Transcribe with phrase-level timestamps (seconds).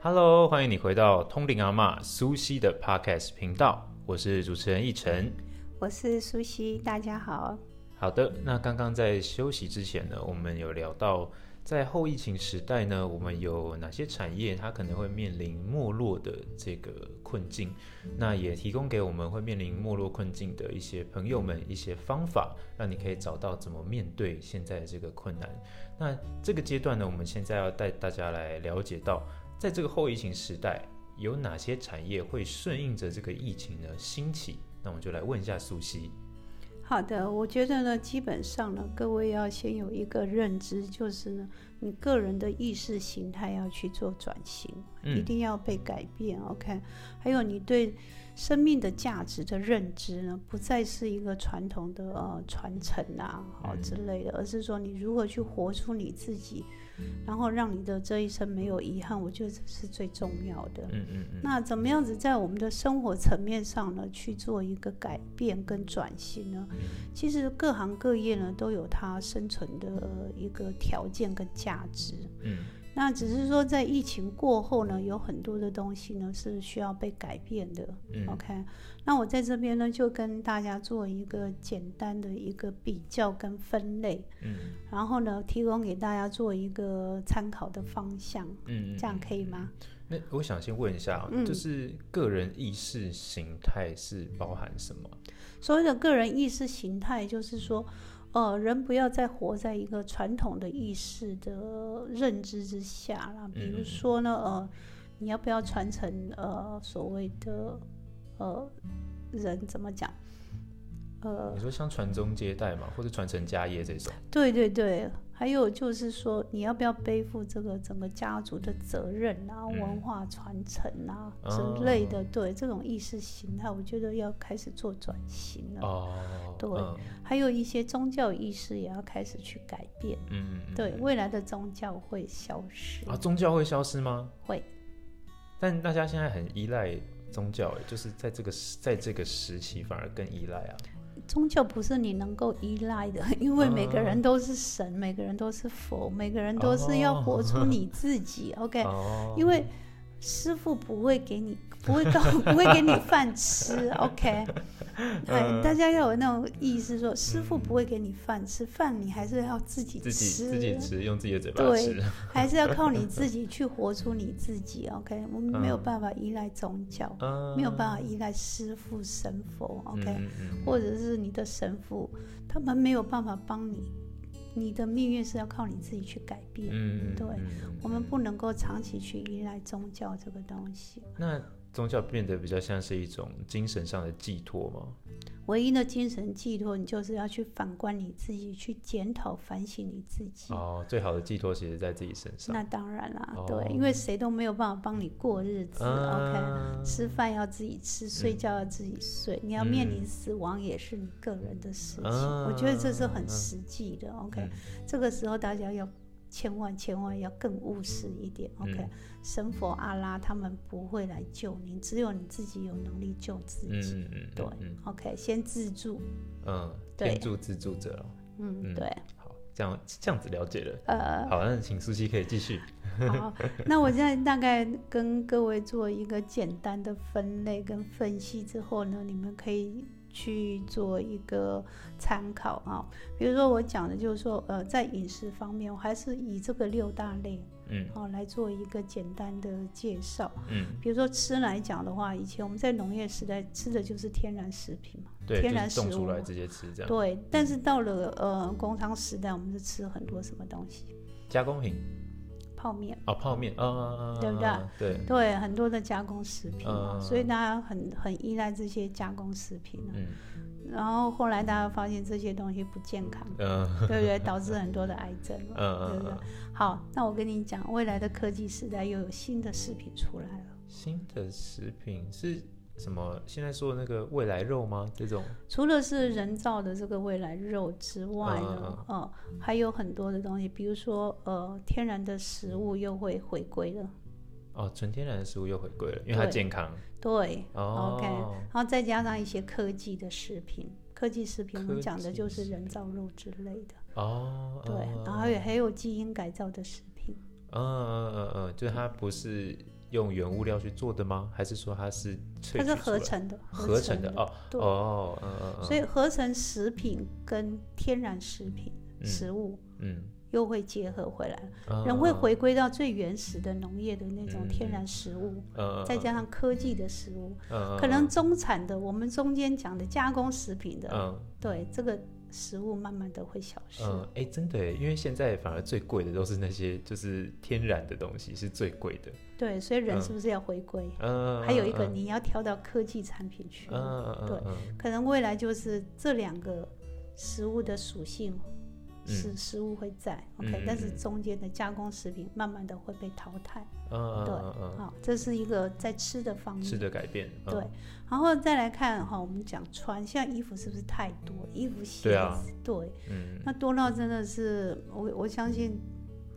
[0.00, 5.30] Hello，欢迎你回到通灵阿妈苏西的 Podcast 频道，我是主持人奕晨。
[5.78, 7.58] 我是苏西，大家好。
[7.96, 11.30] 好的，那刚刚在休息之前呢，我们有聊到
[11.66, 16.92] 在后疫情时代呢，我们有哪些产业它可能会面临没落的这个
[17.24, 17.74] 困境，
[18.16, 25.50] 那也提供给我们会面临没落困境的一些朋友们一些方法，让你可以找到怎么面对现在的这个困难。
[25.98, 29.26] 那这个阶段呢，我们现在要带大家来了解到，
[29.58, 30.88] 在这个后疫情时代，
[31.18, 34.60] 有哪些产业会顺应着这个疫情呢兴起？
[34.84, 36.12] 那我们就来问一下苏西。
[36.88, 41.48] 好的，我觉得呢，基本上呢，各位要先有一个认知，就是呢，
[41.80, 44.72] 你个人的意识形态要去做转型，
[45.02, 46.40] 一定要被改变。
[46.42, 46.80] OK，
[47.18, 47.92] 还有你对
[48.36, 56.64] 生命的价值的认知呢，不再是一个传统的呃传承啊，好之类的，而是说你如何去活出你自己。
[57.26, 60.82] 然后让你的这一生没有遗憾，我觉得这是最重要的。
[60.92, 61.40] 嗯嗯嗯。
[61.42, 66.66] 那怎么样子在我们的生活层面上呢，去做一个改变跟转型呢？
[67.14, 72.14] 其实各行各业呢都有它生存的一个条件跟价值。
[72.42, 72.58] 嗯。
[72.98, 77.86] 那只是说，在疫情过后呢，有很多的东西呢是需要被改变的。
[78.26, 78.64] OK，
[79.04, 84.24] 那我在这边呢就跟大家做一个简单的一个比较跟分类。
[84.40, 84.56] 嗯。
[84.90, 88.48] 然后呢，提供给大家做一个参考的方向。
[88.64, 88.96] 嗯。
[88.96, 89.70] 这样可以吗？
[90.08, 95.10] 那我想先问一下，就是个人意识形态是包含什么？
[95.60, 97.84] 所谓的个人意识形态，就是说。
[98.36, 103.48] 呃，人不要再活在一个传统的意识的认知之下了。
[103.48, 104.68] 比如说呢，呃，
[105.20, 107.80] 你要不要传承呃所谓的
[108.36, 108.70] 呃
[109.32, 110.12] 人怎么讲？
[111.22, 114.12] 呃，你说像传宗接代嘛，或者传承家业这种？
[114.30, 115.10] 对对对。
[115.38, 122.24] 还有就是说，你要不要背负这个整个家族的责任啊、文化传承啊之类的？
[122.32, 125.86] 对这种意识形态，我觉得要开始做转型了。
[125.86, 126.08] 哦，
[126.58, 126.70] 对，
[127.22, 130.18] 还有一些宗教意识也要开始去改变。
[130.30, 133.14] 嗯，对，未来的宗教会消失啊？
[133.14, 134.30] 宗教会消失吗？
[134.42, 134.64] 会。
[135.60, 136.98] 但大家现在很依赖
[137.30, 138.50] 宗教，就是在这个
[138.80, 140.76] 在这个时期反而更依赖啊。
[141.26, 148.54] 宗教不是你能够依赖的， 因为每个人都是神，每个人都是佛，每个人都是要活出你自己。
[148.58, 148.84] OK，
[149.36, 149.64] 因为
[150.20, 153.88] 师傅不会给你，不会告， 不会给你饭吃。
[153.98, 154.44] OK。
[155.26, 164.88] 哎，大家要有那种意识，说师傅不会给你饭吃，饭你还是要自己吃，自己吃，用自己的嘴巴吃，对， 还是要靠你自己去活出你自己。
[164.88, 167.14] OK，我们没有办法依赖宗教，
[167.58, 169.82] 没有办法依赖师傅神佛。
[169.84, 170.16] OK，
[170.64, 172.08] 或者是你的神父，
[172.48, 173.92] 他们没有办法帮你，
[174.56, 176.70] 你的命运是要靠你自己去改变。
[176.72, 177.26] 嗯，对，
[177.82, 181.02] 我们不能够长期去依赖宗教这个东西。
[181.16, 181.40] 那。
[181.72, 184.88] 宗教变得比较像是一种精神上的寄托吗？
[185.46, 190.52] 唯一的精神寄托，你就是要去反观你自己，去检讨、反省你自己。
[190.52, 192.54] 哦，最好的寄托其实在自己身上。
[192.54, 195.84] 那当然啦，对，因为谁都没有办法帮你过日子。
[195.84, 199.40] OK，吃饭要自己吃，睡觉要自己睡。
[199.42, 202.04] 你要面临死亡，也是你个人的事情。
[202.04, 204.12] 我觉得这是很实际的。
[204.12, 204.48] OK，
[204.86, 205.88] 这个时候大家要。
[206.36, 208.86] 千万千万要更务实一点，OK？
[209.22, 213.94] 神佛阿拉他们不会来救你，只有你自己有能力救自己。
[213.94, 214.46] 嗯嗯对
[214.84, 215.16] ，OK？
[215.16, 215.98] 先自助。
[216.44, 218.04] 嗯，天助自助者。
[218.36, 218.86] 嗯，对。
[219.16, 220.78] 好，这样这样子了解了。
[220.88, 222.60] 呃，好，那请苏西可以继续。
[223.08, 229.86] 好，那我现在大概跟各位做一个简单的分类跟分析之后呢，你们可以。
[230.16, 231.62] 去做一个
[231.98, 232.82] 参考啊，
[233.18, 237.38] 比如说我讲的就是说，呃，在饮食方面，我还是以这个六大类，
[237.68, 250.86] 嗯，好来做一个简单的介绍，嗯，比如说吃来讲的话，以前我们在农业时代吃的就是天然食品嘛，对，天然食物出来直接吃这样，对，但是到了呃工商时代，我们是吃很多什么东西？
[251.28, 251.74] 加工品。
[252.66, 254.48] 泡面啊，泡面，啊，对不对？
[254.76, 260.06] 对对，很多的加工食品嘛，所以大家很很依赖这些加工食品嗯，
[260.68, 264.18] 然后后来大家发现这些东西不健康，嗯，对不对？
[264.18, 266.12] 导致很多的癌症， 嗯对不对？
[266.52, 270.44] 好，那我跟你讲，未来的科技时代又有新的食品出来了。
[270.66, 272.42] 新的食品是。
[272.78, 273.20] 什么？
[273.26, 274.90] 现在说的那个未来肉吗？
[274.94, 283.88] 这种除了是人造的这个未来肉之外呢，呃，还有很多的东西，比如说呃，天然的食物又会回归了。
[284.54, 286.70] 哦，纯天然的食物又回归了，因为它健康。
[287.00, 293.74] 对，OK，然后再加上一些科技的食品，科技食品我们讲的就是人造肉之类的。
[293.94, 297.14] 哦，对，嗯然后还有还有基因改造的食品。
[297.52, 299.56] 嗯嗯嗯嗯，就是它不是
[299.96, 301.30] 用原物料去做的吗？
[301.32, 309.06] 还是说它是萃它是合成的，合成的哦哦，嗯嗯嗯，所以合成食品跟天然食品、嗯。
[309.06, 321.18] 食物嗯，又会结合回来，嗯人会回归到最原始的农业的那种天然食物，嗯，再加上科技的食物，嗯，可能中产的，我们中间讲的加工食品的，嗯。
[321.38, 321.96] 对这个
[322.32, 323.84] 食物慢慢的会消失。
[323.84, 330.88] 嗯，哎，真的，因为现在反而最贵的都是那些就是天然的东西是最贵的，对，所以人嗯是不是要回归？
[331.00, 333.68] 嗯，还有一个，嗯你要跳到科技产品去。
[333.70, 336.66] 嗯对嗯可能未来就是这两个
[337.16, 338.38] 食物的属性
[339.04, 343.64] 是食物会在、嗯 OK，但是嗯中间的加工食品慢慢的会被淘汰。
[343.90, 344.34] 嗯对，
[344.76, 346.64] 好，这是一个在吃的方嗯，面。
[346.64, 347.64] 吃的改变，嗯对，
[348.10, 351.36] 然后再来看哈，我们讲穿，现在衣服是不是太多？
[351.52, 355.78] 衣服、鞋子，对嗯，那多到真的是我我相信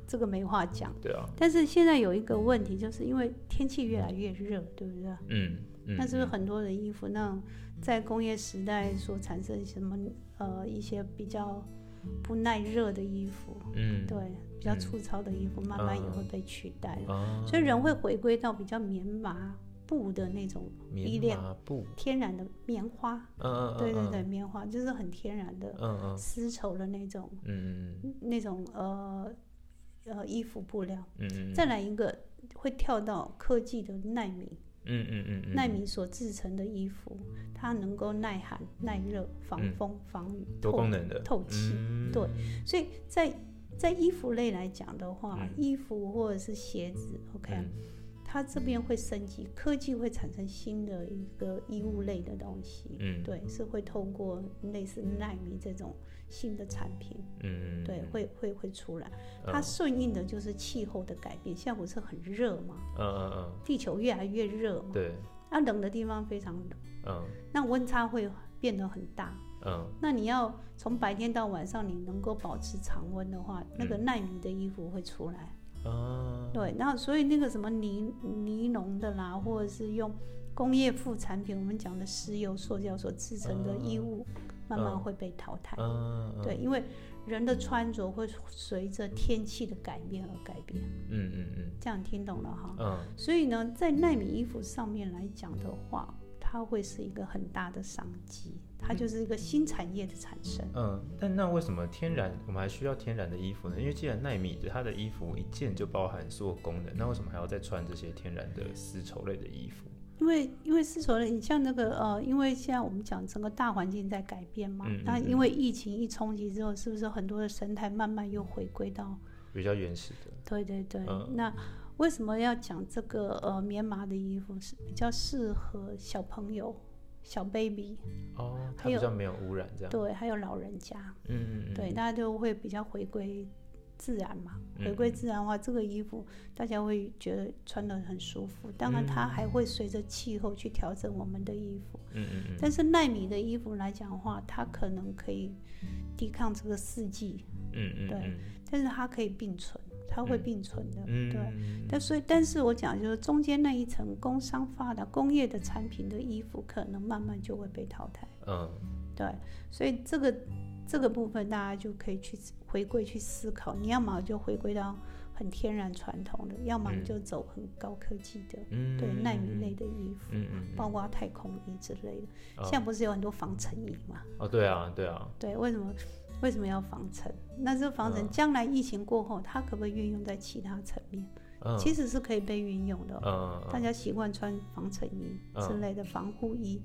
[0.09, 0.91] 这个没话讲。
[0.99, 5.11] 对啊，但是现在有一个问题，就是因为天气越来越热，对不对？
[5.29, 7.41] 嗯嗯，那是不是很多的衣服，那种
[7.79, 9.95] 在工业时代所产生什么
[10.39, 11.63] 呃一些比较
[12.23, 14.17] 不耐热的衣服，嗯，对，
[14.59, 16.99] 比较粗糙的衣服，慢慢也会嗯被取代。
[17.05, 17.13] 了。
[17.13, 23.15] 啊，所以人会回归到比较棉麻布的那种衣棉料，布，天然的棉花。
[23.39, 26.17] 嗯嗯，对对对，，棉花就是很天然的嗯嗯。
[26.17, 28.13] 丝绸的那种嗯嗯。
[28.21, 29.31] 那种呃
[30.09, 31.03] 呃衣服布料。
[31.17, 32.17] 嗯嗯，再来一个
[32.55, 37.17] 会跳到科技的纳米，嗯嗯嗯嗯，纳米所制成的衣服，
[37.53, 41.73] 它能够耐寒、耐热、防嗯风、防雨、多透功能的，透气。
[41.75, 42.27] 嗯对，
[42.65, 43.33] 所以在
[43.77, 47.69] 在衣服类来讲的话，嗯衣服或者是鞋子，OK，、嗯
[48.31, 52.95] 它这边会升级，科技会产生新的一个衣物类的东西。
[52.99, 55.95] 嗯，对，是会透过类似纳米这种
[56.29, 59.11] 新的产品，嗯，对，会会会出来。
[59.45, 59.51] 嗯。
[59.51, 65.15] 它顺应的就是气候的改变，现在不是很热嘛，嗯嗯嗯，地球越来越热嘛，对，
[65.49, 66.69] 那冷的地方非常冷，
[67.07, 67.23] 嗯。
[67.51, 68.29] 那温差会
[68.59, 69.33] 变得很大。
[69.65, 69.85] 嗯。
[70.01, 75.55] 那你要从白天到晚上，你能够保持常温的话，那个耐米的衣服会出来。
[75.85, 80.13] 啊，对，然后所以那个什么尼尼龙的啦，或者是用
[80.53, 84.25] 工业副产品，我们讲的石油、塑胶所制成的衣物，
[84.69, 85.75] 慢慢嗯会被淘汰。
[85.79, 86.83] 嗯，对，因为
[87.25, 90.81] 人的穿着会随着天气的改变而改变。
[91.09, 92.75] 嗯嗯嗯这样听懂了哈？
[92.79, 100.65] 嗯所以呢，在纳米衣服上面来讲的话，它会是一个很大的商机，它就是一个新产业的产生。
[100.75, 103.79] 嗯，但那为什么天然我们还需要天然的衣服呢？
[103.79, 109.89] 因为既然纳米的它的衣服一件就包含所有功能，那为什么还要再穿这些天然的丝绸类的衣服？
[110.19, 119.17] 因为因为丝绸的，你像那个呃，因为现在我们讲整个大环境在改变嘛，嗯嗯嗯那因为疫情一冲击之后，是不是很多的生态慢慢又回归到？
[119.53, 121.31] 比较原始的，对对对，嗯。
[121.35, 121.51] 那
[121.97, 126.75] 为什么要讲这个呃棉麻的衣服是比较适合小朋友、
[127.23, 127.97] 小 baby，
[128.37, 133.47] 哦，它还有比较没有污染这样，对，还有老人家，嗯嗯嗯，对，大家就会比较回归
[133.99, 134.53] 自然嘛。
[134.55, 136.25] 嗯回归自然的话，这个衣服
[136.55, 138.71] 大家会觉得穿得很舒服。
[138.77, 141.99] 当然，它嗯还会随着气候去调整我们的衣服。
[142.13, 145.53] 嗯嗯嗯，但是纳米的衣服来讲的话，它可能可以
[146.15, 147.43] 抵抗这个四季，
[147.73, 148.37] 嗯嗯对
[148.71, 151.03] 但是它可以并存，它会并存的。
[151.05, 151.41] 嗯，对。
[151.41, 158.25] 嗯但所以，但是我讲就是中间那一层工商发达、工业的产品的衣服，可能慢慢就会被淘汰。
[158.47, 158.69] 嗯
[159.13, 159.27] 对，
[159.69, 160.33] 所以这个
[160.89, 164.95] 这个部分大家就可以去回归去思考，你要么就回归到
[165.35, 170.35] 很天然传统的，要么就走很高科技的，嗯，对纳米类的衣服，
[170.75, 172.27] 包括太空衣之类的。
[172.57, 174.21] 哦现在不是有很多防尘衣嘛？
[174.39, 175.93] 哦，对啊对啊，对，为什么
[176.41, 177.31] 为什么要防尘？
[177.59, 181.23] 那这防尘嗯将来疫情过后，它可不可以运用在其他层面？
[181.61, 183.19] 嗯，其实是可以被运用的
[183.71, 185.37] 大家习惯穿防尘衣
[185.67, 186.81] 之类的防护衣，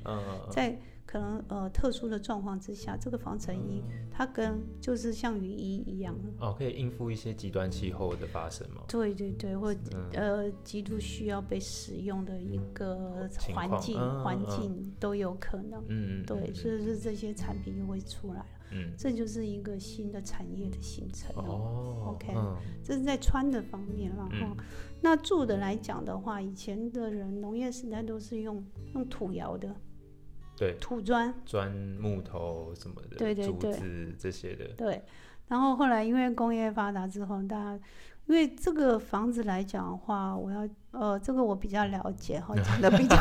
[0.50, 6.16] 在可能呃特殊的状况之下，这个防尘衣它跟就是像雨衣一样。
[6.40, 8.82] 哦，可以应付一些极端气候的发生吗？
[8.88, 15.80] 对对对，或嗯呃极度需要被使用的一个环境环境都有可能。
[15.88, 18.38] 嗯嗯，对，所以是这些产品又会出来。
[18.38, 18.92] 了，嗯。
[18.96, 21.44] 这就是一个新的产业的形成哦。
[21.44, 22.56] 哦 OK 嗯。
[22.82, 24.56] 这是在穿的方面然后、嗯
[25.00, 29.76] 那住的来讲的话，以前的人农业时代都是用用土窑的。
[30.56, 33.52] 对，土砖，砖木头什么的，竹对对。
[33.52, 35.02] 对子这些的，对。
[35.46, 37.84] 然后后来因为工业发达之后，大家
[38.26, 43.16] 因为这个房子来讲的话，我要呃这个我比较了解哈， 讲的比较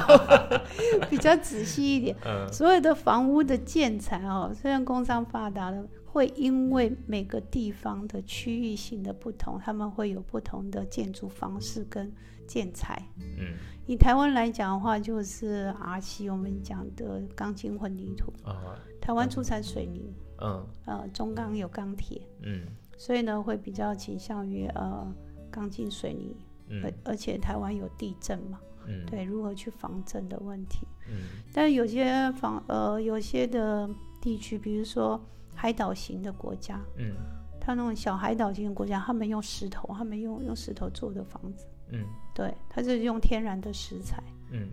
[1.09, 2.15] 比较仔细一点。
[2.25, 12.11] 嗯所有的房屋的建材哦，虽然工商发达了，会因为每个地方的区域性的不同，他们会有不同的建筑方式跟
[12.47, 13.01] 建材。
[13.17, 13.55] 嗯
[13.85, 22.61] 以台湾来讲的话，就是 RC 我们讲的钢筋混凝土，啊台湾出产水泥，嗯呃，中钢有钢铁，嗯
[22.97, 25.13] 所以呢会比较倾向于呃
[25.51, 26.35] 钢筋水泥，
[26.83, 26.93] 而嗯。
[27.03, 29.05] 而且台湾有地震嘛，嗯。
[29.05, 30.87] 对，如何去防震的问题。
[31.09, 31.41] 嗯。
[31.53, 33.89] 但有些防呃有些的
[34.21, 35.19] 地区，比如说
[35.55, 37.13] 海岛型的国家，嗯。
[37.59, 42.05] 它那种小海岛型的国家，他们用石头，他们用用石头做的房子，嗯。
[42.33, 44.21] 对，它是用天然的石材。
[44.53, 44.69] 嗯。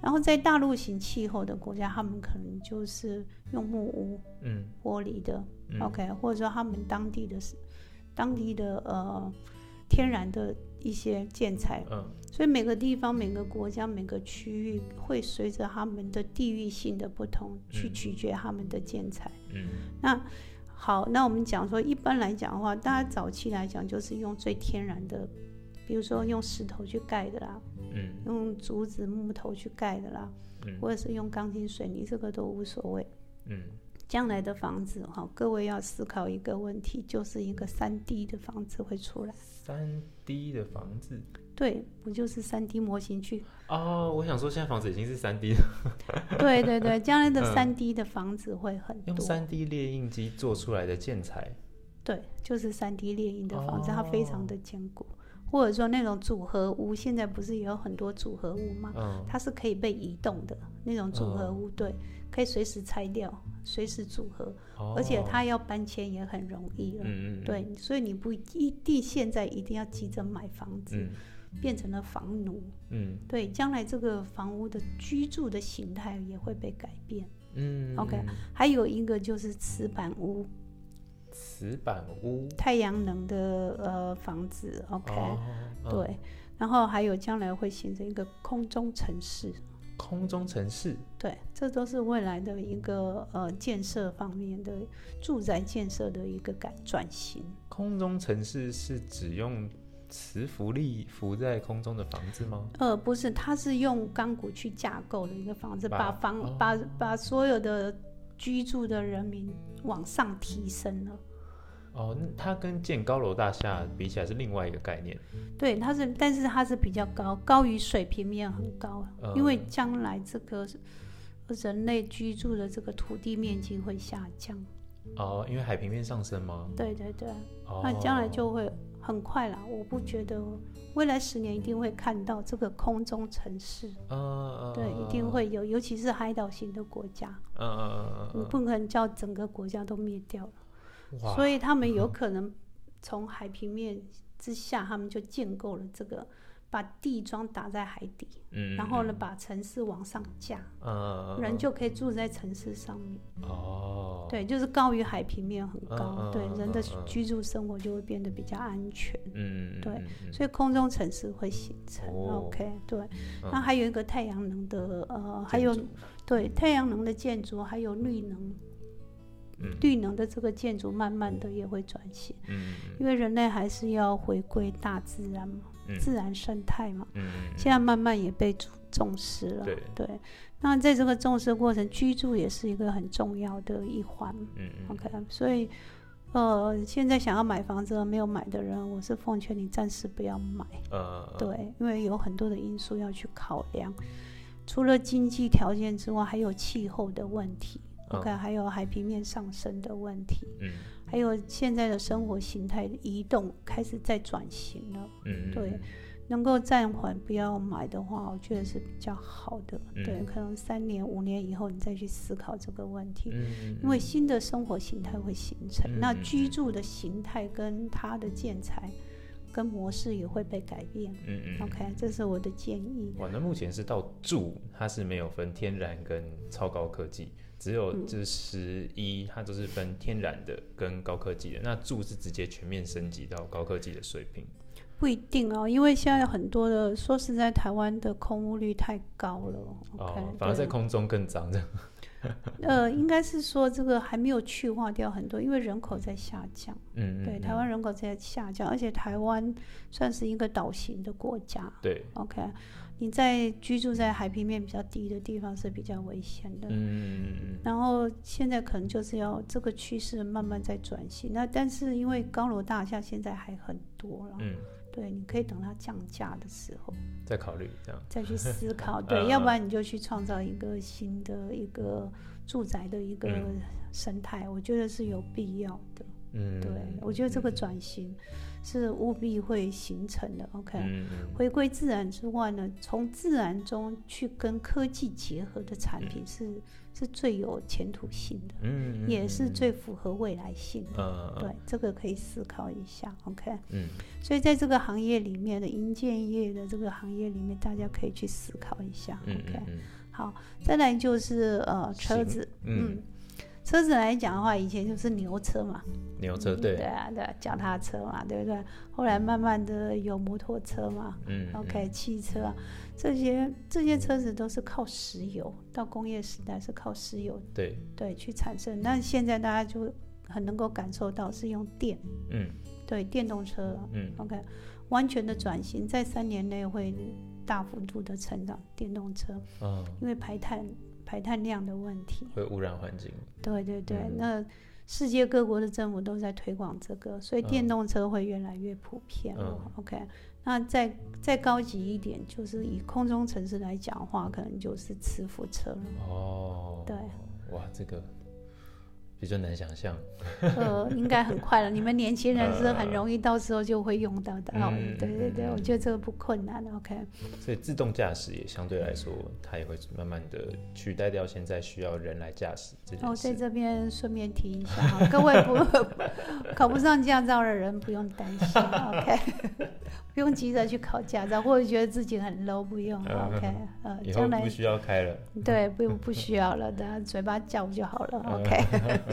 [0.00, 4.64] 然后在大陆型气候的国家，他们可能就是用木屋、嗯。
[4.82, 5.78] 玻璃的、嗯。
[5.80, 7.36] O k 或者说他们当地的
[8.14, 9.30] 当地的呃
[9.88, 12.02] 天然的一些建材，嗯。
[12.32, 19.30] 所以每个地方、每个国家、每个区域会随着他们的地域性的不同，去嗯取决他们的建材。
[19.52, 19.68] 嗯。
[20.00, 20.18] 那
[20.72, 25.28] 好，那我们讲说，一般来讲的话，大家早期来讲就是用最天然的，
[25.90, 27.60] 比如说用石头去盖的啦，
[27.92, 30.30] 嗯用竹子、木头去盖的啦，
[30.64, 33.04] 嗯或者是用钢筋水泥，这个都无所谓。
[33.46, 33.60] 嗯
[34.06, 39.34] 将来的房子哈，各位要思考一个问题，就是一个三 D 的房子会出来。
[39.36, 41.20] 三 D 的房子
[41.56, 43.44] 对，不就是三 D 模型去？
[43.66, 45.58] 哦，我想说现在房子已经是三 D 了，
[46.38, 49.08] 对 对对， 将来的嗯三 D 的房子会很多。
[49.08, 51.52] 用三 D 列印机做出来的建材，
[52.04, 55.04] 对，就是三 D 列印的房子，哦它非常的坚固。
[55.50, 58.92] 或者说那种组合屋，现在不是也有很多组合屋吗？
[58.96, 61.94] 嗯它是可以被移动的那种组合屋，对，
[62.30, 67.02] 可以随时拆掉，随时组合，哦而且它要搬迁也很容易了。
[67.04, 71.10] 嗯嗯对，所以你不一定现在一定要急着买房子，嗯
[71.60, 72.62] 变成了房奴。
[72.90, 77.28] 嗯对，将来这个房屋的居住的形态也会被改变。
[77.54, 80.46] 嗯 OK 嗯还有一个就是瓷板屋，
[81.30, 82.48] 瓷板屋。
[82.56, 85.38] 太阳能的呃房子，OK，、哦
[85.84, 85.90] 嗯。
[85.90, 86.18] 对，
[86.58, 89.52] 然后还有将来会形成一个空中城市，
[89.96, 90.96] 空中城市？
[91.18, 94.72] 对，这都是未来的一个呃建设方面的
[95.22, 97.44] 住宅建设的一个改转型。
[97.68, 99.68] 空中城市是指用
[100.08, 102.68] 磁浮力浮在空中的房子吗？
[102.78, 106.56] 呃，不是，它是用钢骨去架构的一个房子，把把房、哦。
[106.58, 107.94] 把把所有的
[108.40, 111.10] 居住的人民往上提升了。
[111.92, 115.14] 哦，那它跟建高楼大厦比起来是另外一个概念。
[115.58, 120.66] 对，它是，但是它是比较高，高于水平面很高，嗯因为将来这个
[121.48, 124.56] 人类居住的这个土地面积会下降。
[125.16, 126.66] 哦，因为海平面上升吗？
[126.74, 127.28] 对对对，
[127.66, 128.72] 哦，那将来就会
[129.12, 129.58] 很快啦。
[129.68, 130.40] 我不觉得
[130.94, 133.90] 未来十年一定会看到这个空中城市，
[134.74, 140.52] 对，一定会有，尤其是海岛型的国家，嗯嗯嗯你不可能叫整个国家都灭掉了。
[141.34, 142.52] 所以他们有可能
[143.02, 144.00] 从海平面
[144.38, 146.26] 之下，他们就建构了这个，
[146.70, 150.60] 把地桩打在海底，嗯，然后呢，把城市往上架，
[151.40, 153.20] 人就可以住在城市上面。
[153.42, 159.18] 哦，对，就是高于海平面很高，对人的居住生活就会变得比较安全。
[159.34, 160.00] 嗯，嗯，对
[160.32, 162.44] 所以空中城市会形成、哦。
[162.46, 163.00] OK，对。
[163.00, 163.50] 嗯。
[163.50, 165.76] 那还有一个太阳能的，呃，还有
[166.24, 168.54] 对太阳能的建筑，还有绿能，
[169.58, 169.76] 嗯。
[169.80, 172.36] 绿能的这个建筑，慢慢的也会转型。
[172.46, 179.66] 嗯因为人类还是要回归大自然嘛，嗯自然生态嘛，嗯嗯，现在慢慢也被重重视了。
[179.94, 180.06] 对
[180.60, 184.34] 那在这个重视过程，居住也是一个很重要的一环。
[184.56, 185.68] 嗯嗯 OK，所以
[186.32, 190.64] 呃，现在想要买房子没有买的人，我是奉劝你暂时不要买。
[190.90, 193.92] 呃，对，因为有很多的因素要去考量，
[194.66, 197.80] 除了经济条件之外，还有气候的问题。
[198.18, 200.70] OK，、还有海平面上升的问题，嗯
[201.06, 205.10] 还有现在的生活形态移动开始在转型了。
[205.24, 205.72] 嗯，对
[206.28, 209.80] 能够暂缓不要买的话，我觉得是比较好的。
[209.96, 218.88] 嗯对，可能三年、五年以后你再去思考这个问题，嗯，因为新的生活形态会形成，那居住的形态跟它的建材
[219.52, 221.12] 跟模式也会被改变。
[221.26, 223.12] 嗯嗯 OK，这是我的建议。
[223.18, 231.60] 哇，那目前是到住，它是没有分天然跟超高科技，只有嗯这十一，它都是分天然的跟高科技的。
[231.62, 234.44] 那住是直接全面升级到高科技的水平。
[234.98, 239.58] 不一定哦，因为现在有很多的，说实在，台湾的空屋率太高了。
[239.96, 241.62] OK，哦，反而在空中更脏的。
[242.60, 246.76] 呃，应该是说这个还没有去化掉很多，因为人口在下降。
[246.96, 249.54] 嗯，对，台湾人口在下降，而且台湾
[249.90, 251.72] 算是一个岛型的国家。
[251.80, 252.42] 对，OK，
[253.00, 256.68] 你在居住在海平面比较低的地方是比较危险的。
[256.70, 261.32] 嗯，然后现在可能就是要这个趋势慢慢在转型。
[261.32, 264.36] 那但是因为高楼大厦现在还很多了。
[264.38, 264.54] 嗯。
[264.92, 266.92] 对，你可以等它降价的时候
[267.24, 269.00] 再考虑，这样再去思考。
[269.06, 272.10] 对，要不然你就去创造一个新的一个
[272.44, 273.28] 住宅的一个
[273.92, 276.04] 生态，我觉得是有必要的。
[276.32, 278.12] 嗯，对，我觉得这个转型
[278.62, 280.48] 是务必会形成的。
[280.52, 280.78] OK，
[281.34, 286.60] 回归自然之外呢，从自然中去跟科技结合的产品是。
[286.92, 293.86] 是最有前途性的，嗯，也是最符合未来性的，对，这个可以思考一下，OK，嗯，
[294.20, 299.62] 所以在这个行业里面的银建业的这个行业里面，大家可以去思考一下，OK，
[300.10, 303.00] 好，再来就是呃车子，嗯。
[303.62, 305.82] 车子来讲的话，以前就是牛车嘛，
[306.18, 308.58] 牛车对，对啊，对，脚踏车嘛，对不对？
[308.90, 312.52] 后来慢慢的有摩托车嘛，嗯，OK，汽车，
[312.96, 317.78] 这些这些车子都是靠石油，到工业时代是靠石油，对。
[317.94, 318.80] 对，去产生。
[318.80, 319.92] 那现在大家就
[320.26, 321.98] 很能够感受到是用电，
[322.30, 322.50] 嗯，
[322.86, 324.36] 对，电动车，嗯，OK，
[324.88, 326.94] 完全的转型，在三年内会
[327.46, 330.64] 大幅度的成长，电动车，嗯，因为排碳。
[331.10, 333.10] 排碳量的问题会污染环境。
[333.42, 334.44] 对对对，那
[334.86, 339.36] 世界各国的政府都在推广这个，所以电动车会越来越普遍。
[339.74, 340.00] OK，
[340.44, 345.78] 那再再高级一点，就是以空中城市来讲话，可能就是磁浮车了。
[346.08, 346.94] 哦，对，
[347.52, 348.00] 哇，这个。
[349.20, 349.94] 比较难想象，
[350.40, 351.68] 呃， 应该很快了。
[351.68, 354.52] 你们年轻人是很容易到时候就会用到的。
[354.54, 356.64] 嗯，对对对，我觉得这个不困难。
[356.74, 356.96] OK。
[357.38, 359.12] 所以自动驾驶也相对来说，
[359.42, 363.06] 它也会慢慢的取代掉现在需要人来驾驶这件事。
[363.06, 365.54] 哦，在这边顺便提一下，各位不
[366.56, 368.62] 考不上驾照的人不用担心。
[368.62, 369.18] OK，
[370.14, 372.98] 不用急着去考驾照，或者觉得自己很 low，不用。
[373.02, 375.14] OK，呃，将来不需要开了。
[375.44, 378.40] 对，不用不需要了，等下嘴巴叫就好了。
[378.40, 379.09] OK。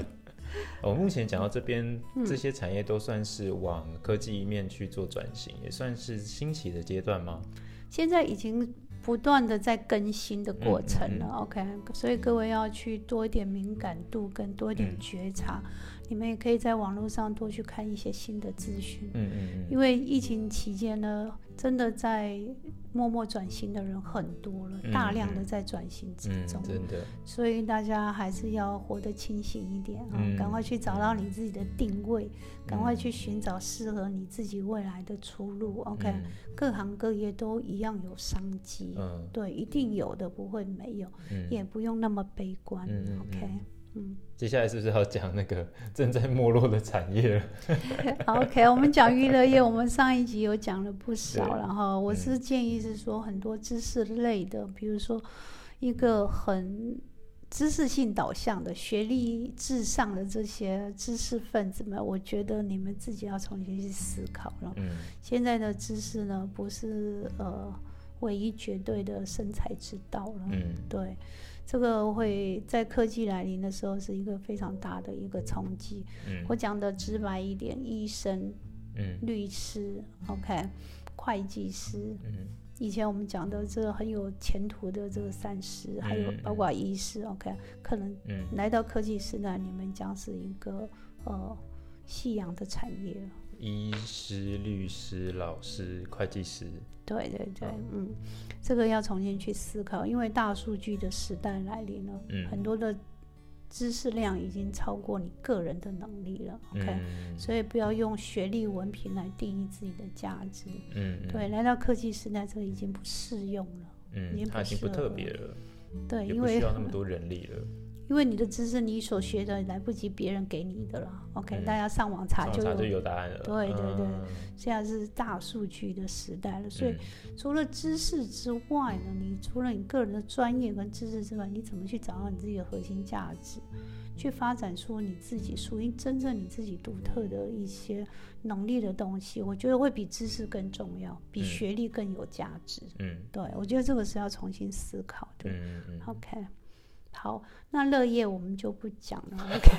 [0.81, 7.41] 我目前讲到这边，这些产业都算是往科技一面去做转型，也算是兴起的阶段吗？
[7.89, 11.25] 现在已经不断的在更新的过程了。
[11.41, 15.63] OK，所以各位要去多一点敏感度，跟多一点觉察。
[16.09, 19.09] 你们也可以在网络上多去看一些新的资讯。
[19.13, 19.65] 嗯嗯嗯。
[19.69, 21.31] 因为疫情期间呢。
[21.57, 22.39] 真的在
[22.93, 27.03] 默默转型的人很多了，大量的在转型之中，真的。
[27.25, 32.29] 所以大家还是要活得清醒一点啊，赶快去找到你自己的定位，
[32.65, 35.81] 赶快去寻找适合你自己未来的出路。
[35.81, 36.13] OK，
[36.55, 38.95] 各行各业都一样有商机，
[39.33, 41.07] 对，一定有的，不会没有，
[41.49, 42.87] 也不用那么悲观。
[43.19, 43.49] OK。
[44.35, 47.43] 接下来是不是要讲那个 正在没落的产业了？
[48.27, 55.19] OK，我们讲娱乐业，我们上一集有讲了不少，然后我是建议是说很多知识类的，比如说
[55.79, 56.99] 一个很
[57.49, 64.71] 知识性导向的、学历至上的这些知识分子们，我觉得你们自己要重新去思考了。
[64.75, 64.89] 嗯，
[65.21, 67.73] 现在的知识呢，不是呃
[68.19, 70.41] 唯一绝对的生财之道了。
[70.51, 71.17] 嗯，对。
[71.67, 76.05] 这个会在科技来临的时候是一个非常大的一个冲击。
[76.25, 78.53] 嗯，我讲的直白一点，医生、
[78.95, 80.69] 嗯，律师，OK，
[81.17, 82.47] 会计师，嗯，
[82.79, 87.53] 以前我们讲的这个很有前途的这个三师，还有包括医师，OK，
[87.83, 88.15] 可能
[88.53, 90.89] 来到科技时代，你们将是一个
[91.25, 91.57] 呃
[92.05, 93.29] 夕阳的产业了。
[93.59, 96.65] 医师、律师、老师、会计师。
[97.05, 98.09] 对对对，嗯，
[98.61, 102.93] 这个要重新去思考，因为大数据的时代来临了，嗯，很多的
[103.69, 106.99] 知识量已经超过你个人的能力了，OK，
[107.37, 110.65] 所以不要用学历文凭来定义自己的价值，
[110.95, 115.55] 嗯，对，来到科技时代，这个已经不适用了，嗯，它已经不特别了，
[116.09, 117.57] 对，因为需要那么多人力了。
[118.09, 121.11] 因为你的知识，你所学的来不及别人给你的了。
[121.33, 123.39] OK，大家上网查就有答案了。
[123.43, 124.07] 对对对，
[124.55, 126.95] 现在是大数据的时代了，所以
[127.35, 133.59] 除了知识之外呢，你除了你个人的专业跟知识之外，你怎么去找到你自己的核心价值，
[134.15, 138.07] 去发展出你自己属于真正你自己独特的一些
[138.41, 139.43] 能力的东西？
[139.43, 142.81] 我觉得会比知识更重要，比学历更有价值。
[142.99, 145.49] 嗯，对，我觉得这个是要重新思考的。
[145.49, 146.45] 嗯嗯 OK。
[147.17, 149.37] 好，那乐业我们就不讲了。
[149.55, 149.71] OK，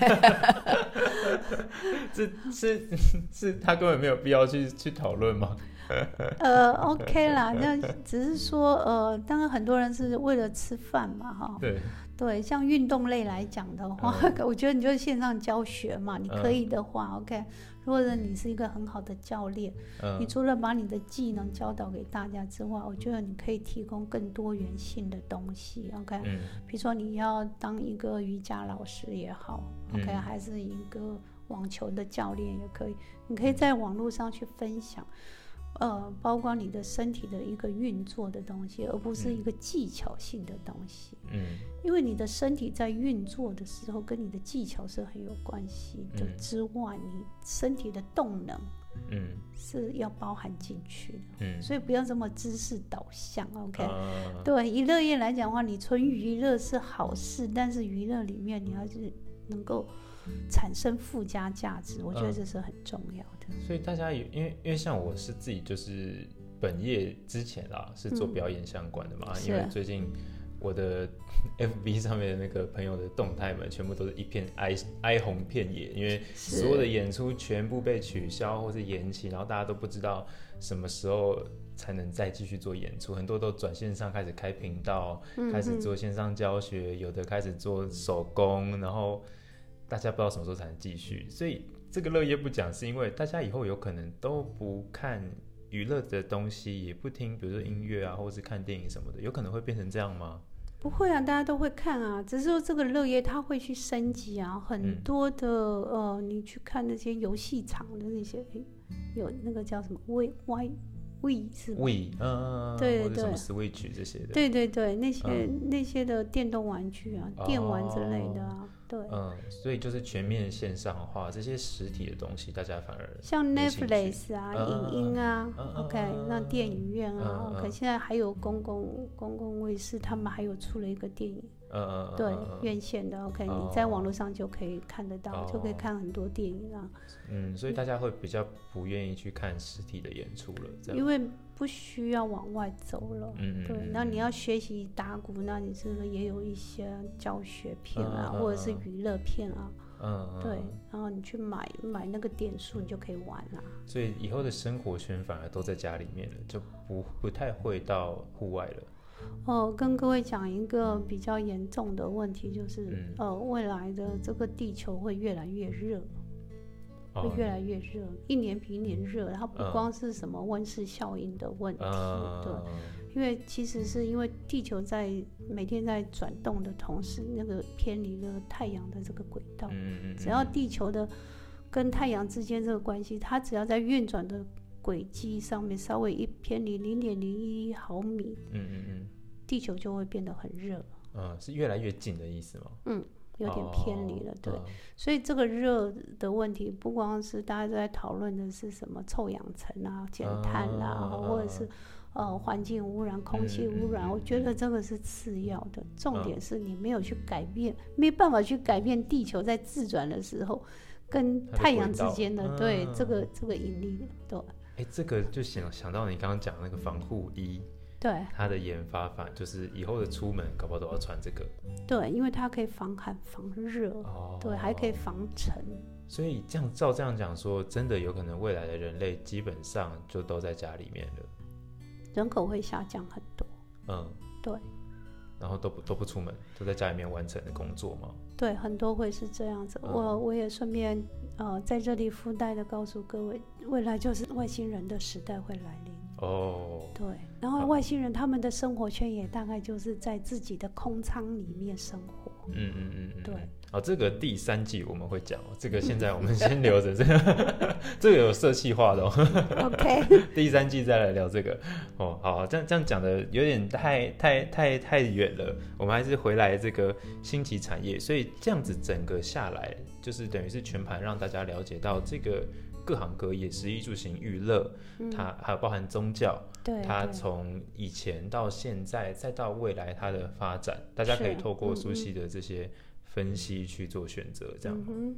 [2.13, 2.89] 这 是
[3.33, 5.57] 是他根本没有必要去去讨论吗？
[6.41, 11.57] 呃，OK 啦，那只是说，呃，当然很多人是为了吃饭嘛，哈。
[11.61, 11.81] 对。
[12.19, 14.13] 对，像运动类来讲的话，
[14.45, 17.45] 我觉得你就是线上教学嘛，你可以的话，OK。
[17.85, 19.73] 如果你是一个很好的教练，
[20.19, 26.21] 你除了把你的技能教导给大家之外，我觉得你可以提供更多元性的东西，OK。
[26.67, 29.63] 比如说你要当一个瑜伽老师也好
[29.95, 35.07] ，OK，还是一个网球的教练也可以，你可以在网络上去分享。
[35.79, 41.17] 呃，包括你的身体的一个运作的东西，而不是一个技巧性的东西。
[41.31, 41.41] 嗯，
[41.85, 46.27] 因为你的身体在运作的时候，跟你的技巧是很有关系的。
[46.37, 48.61] 之外，你身体的动能，
[49.13, 51.19] 嗯，是要包含进去的。
[51.41, 53.49] 嗯，所以不要这么知识导向。
[53.55, 53.87] OK，
[54.45, 59.13] 对娱乐业来讲的话，你纯娱乐是好事，但是娱乐里面你要是
[59.47, 59.89] 能够。
[60.51, 63.47] 产生附加价值，我觉得这是很重要的。
[63.67, 66.27] 所以大家有，因为因为像我是自己就是
[66.61, 69.35] 本业之前啦，是做表演相关的嘛。
[69.47, 70.07] 因为最近
[70.61, 71.09] 我的
[71.59, 80.27] FB 上面的那个朋友的动态们，全部都是一片哀哀鸿遍野，因为所有的演出全部被取消或是延期，然后大家都不知道
[80.61, 81.43] 什么时候
[81.77, 89.25] 才能再继续做演出，很多都转线上开始开频道，开始做线上教学，有的开始做手工，然后。
[89.89, 95.23] 大家不知道什么时候才能继续，所以这个乐业不讲，是因为大家以后有可能都不看
[95.71, 100.41] 娱乐的东西，也不听，比如说音乐啊，或者是看电影什么的，有可能会变成这样吗？
[100.79, 108.45] 不会啊，大家都会看啊，只是说这个乐业它会去升级啊，很多的呃，你去看那些游戏场的那些，
[109.17, 110.71] 有那个叫什么 V Y
[111.21, 118.69] V 是 V，嗯，对对对，Switch 这些的，对对对，那些那些的电动玩具啊，电玩之类的啊。
[118.89, 125.47] 对，嗯，所以就是全面线上化，这些实体的东西，大家反而像 Netflix 啊、影音啊
[125.77, 131.43] ，OK，那电影院啊，OK，现在还有公共公共卫视，他们还有出了一个电影。
[131.71, 136.89] 嗯嗯对，院线的 OK，你在网络上就可以看得到，就可以看很多电影啊。
[137.31, 141.21] 嗯，所以大家会比较不愿意去看实体的演出了，因为
[141.55, 143.33] 不需要往外走了。
[143.37, 143.67] 嗯嗯。
[143.67, 149.71] 对，那你要学习打鼓，那你是不是也有一些教学片啊，或者是娱乐片啊？
[150.01, 150.43] 嗯嗯。
[150.43, 150.59] 对，
[150.91, 153.63] 然后你去买买那个点数，你就可以玩了。
[153.85, 158.83] 所以以后的生活圈反而都在家里面了，就不不太会到户外了。
[159.45, 166.03] 哦，跟各位讲一个比较严重的问题，就是呃，未来的这个地球会越来越热，
[167.15, 169.33] 会越来越热，一年比一年热。
[169.33, 171.85] 它不光是什么温室效应的问题，
[172.45, 172.53] 对，
[173.17, 175.11] 因为其实是因为地球在
[175.49, 179.71] 每天在转动的同时，那个偏离了太阳的这个轨道。
[180.19, 181.09] 只要地球的
[181.71, 184.45] 跟太阳之间这个关系，它只要在运转的
[184.83, 189.07] 轨迹上面稍微一偏离零点零一毫米，嗯嗯嗯。
[189.49, 190.85] 地球就会变得很热，
[191.15, 192.67] 嗯，是越来越近的意思吗？
[192.85, 193.03] 嗯，
[193.39, 194.53] 有点偏离了，对。
[194.95, 201.67] 所以这个热的问题，不光是大家都在讨论的是什么臭氧层啊、减碳啊，或者是
[202.13, 205.83] 呃环境污染、空气污染，我觉得这个是次要的。
[205.97, 210.63] 重点是你没有去改变，没办法去改变地球在自转的时候
[211.09, 214.41] 跟太阳之间的对这个这个引力的，对。
[214.85, 217.63] 哎，这个就想想到你刚刚讲那个防护衣。
[218.01, 221.45] 对，它的研发法就是以后的出门搞不好都要穿这个。
[221.87, 223.93] 对，因为它可以防寒防热，
[224.41, 225.53] 对，还可以防尘。
[226.07, 231.23] 所以这样照这样讲说，真的有可能未来的人类基本上就都在家里面了，
[232.15, 233.47] 人口会下降很多。
[233.89, 234.09] 嗯，
[234.43, 234.55] 对。
[235.41, 238.09] 然后都不都不出门，都在家里面完成的工作吗？
[238.37, 239.79] 对，很多会是这样子。
[239.83, 241.01] 我我也顺便
[241.37, 245.95] 呃在这里附带的告诉各位，未来就是外星人的时代会来临。
[246.21, 247.07] 哦，对，
[247.41, 252.33] 然后外星人他们的生活圈也大概就是在自己的空舱里面生活。
[252.53, 253.35] 嗯嗯嗯，对。
[253.71, 259.13] 哦，这个第三季我们会讲，这个现在我们先 留着，这个这个有色气化的哦。
[259.67, 260.03] OK，
[260.35, 261.57] 第三季再来聊这个。
[261.99, 267.99] 哦，好，这样这样讲的有点太太太太远了，我们还是回来这个新奇产业。
[267.99, 272.43] 所以这样子整个下来，就是等于是全盘让大家了解到这个。
[272.89, 274.71] 各行各业，食衣住行娱乐，
[275.15, 276.43] 它还有包含宗教，
[276.83, 282.71] 它从以前到现在，再到未来它的发展，大家可以透过熟悉的这些
[283.05, 285.15] 分析去做选择，这样。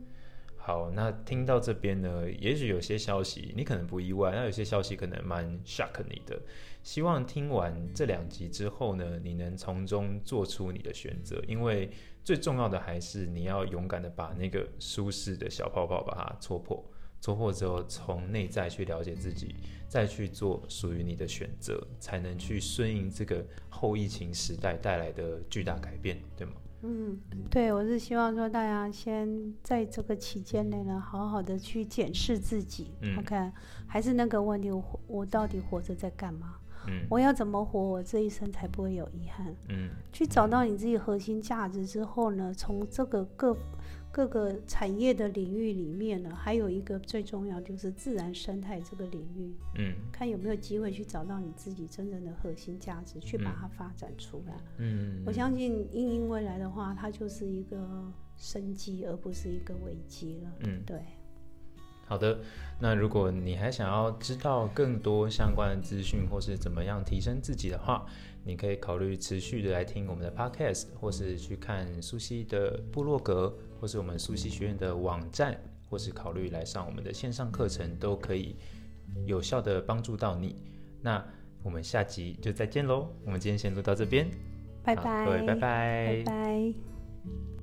[0.56, 6.42] 好，那听到这边呢，也许有些消息你可能不意外，那有些消息可能蛮 shock 你的。
[6.83, 11.88] 希望听完这两集之后呢，你能从中做出你的选择，因为
[12.24, 16.85] 最重要的还是你要勇敢的把那个舒适的小泡泡把它戳破。
[17.20, 19.54] 戳破之后，从内在去了解自己，
[19.88, 26.54] 再去做属于你的选择，才能去顺应这个后疫情时代带来的巨大改变，对吗？
[26.83, 27.18] 嗯，
[27.50, 32.92] 对，我是希望说大家先在这个期间内呢，好好的去检视自己。
[33.02, 33.37] 嗯 OK，
[33.87, 36.54] 还是那个问题，我我到底活着在干嘛？
[36.88, 39.54] 嗯我要怎么活，我这一生才不会有遗憾？
[39.68, 43.54] 嗯去找到你自己核心价值之后呢，从这个各
[44.12, 54.55] 各个产业的领域里面呢，还有一个最重要就是自然生态这个领域，嗯看有没有机会去找到你自己真正的核心价值，去把它发展出来。
[54.79, 60.53] 嗯，我相信因应未来的话，它就是一个生机，而不是一个危机了。
[60.64, 60.99] 嗯对，
[62.07, 62.40] 好的，
[62.81, 68.05] 那如果你还想要知道更多相关的资讯，或是怎么样提升自己的话，
[68.44, 78.57] 你可以考虑持续的来听我们的 podcast，或是去看苏西的部落格，或是我们苏西学院的网站，或是考虑来上我们的线上课程，都可以
[79.25, 80.57] 有效的帮助到你。
[81.01, 81.25] 那
[81.62, 84.31] 我们下集就再见喽，我们今天先录到这边，
[84.85, 87.60] 拜拜，各位拜拜拜拜。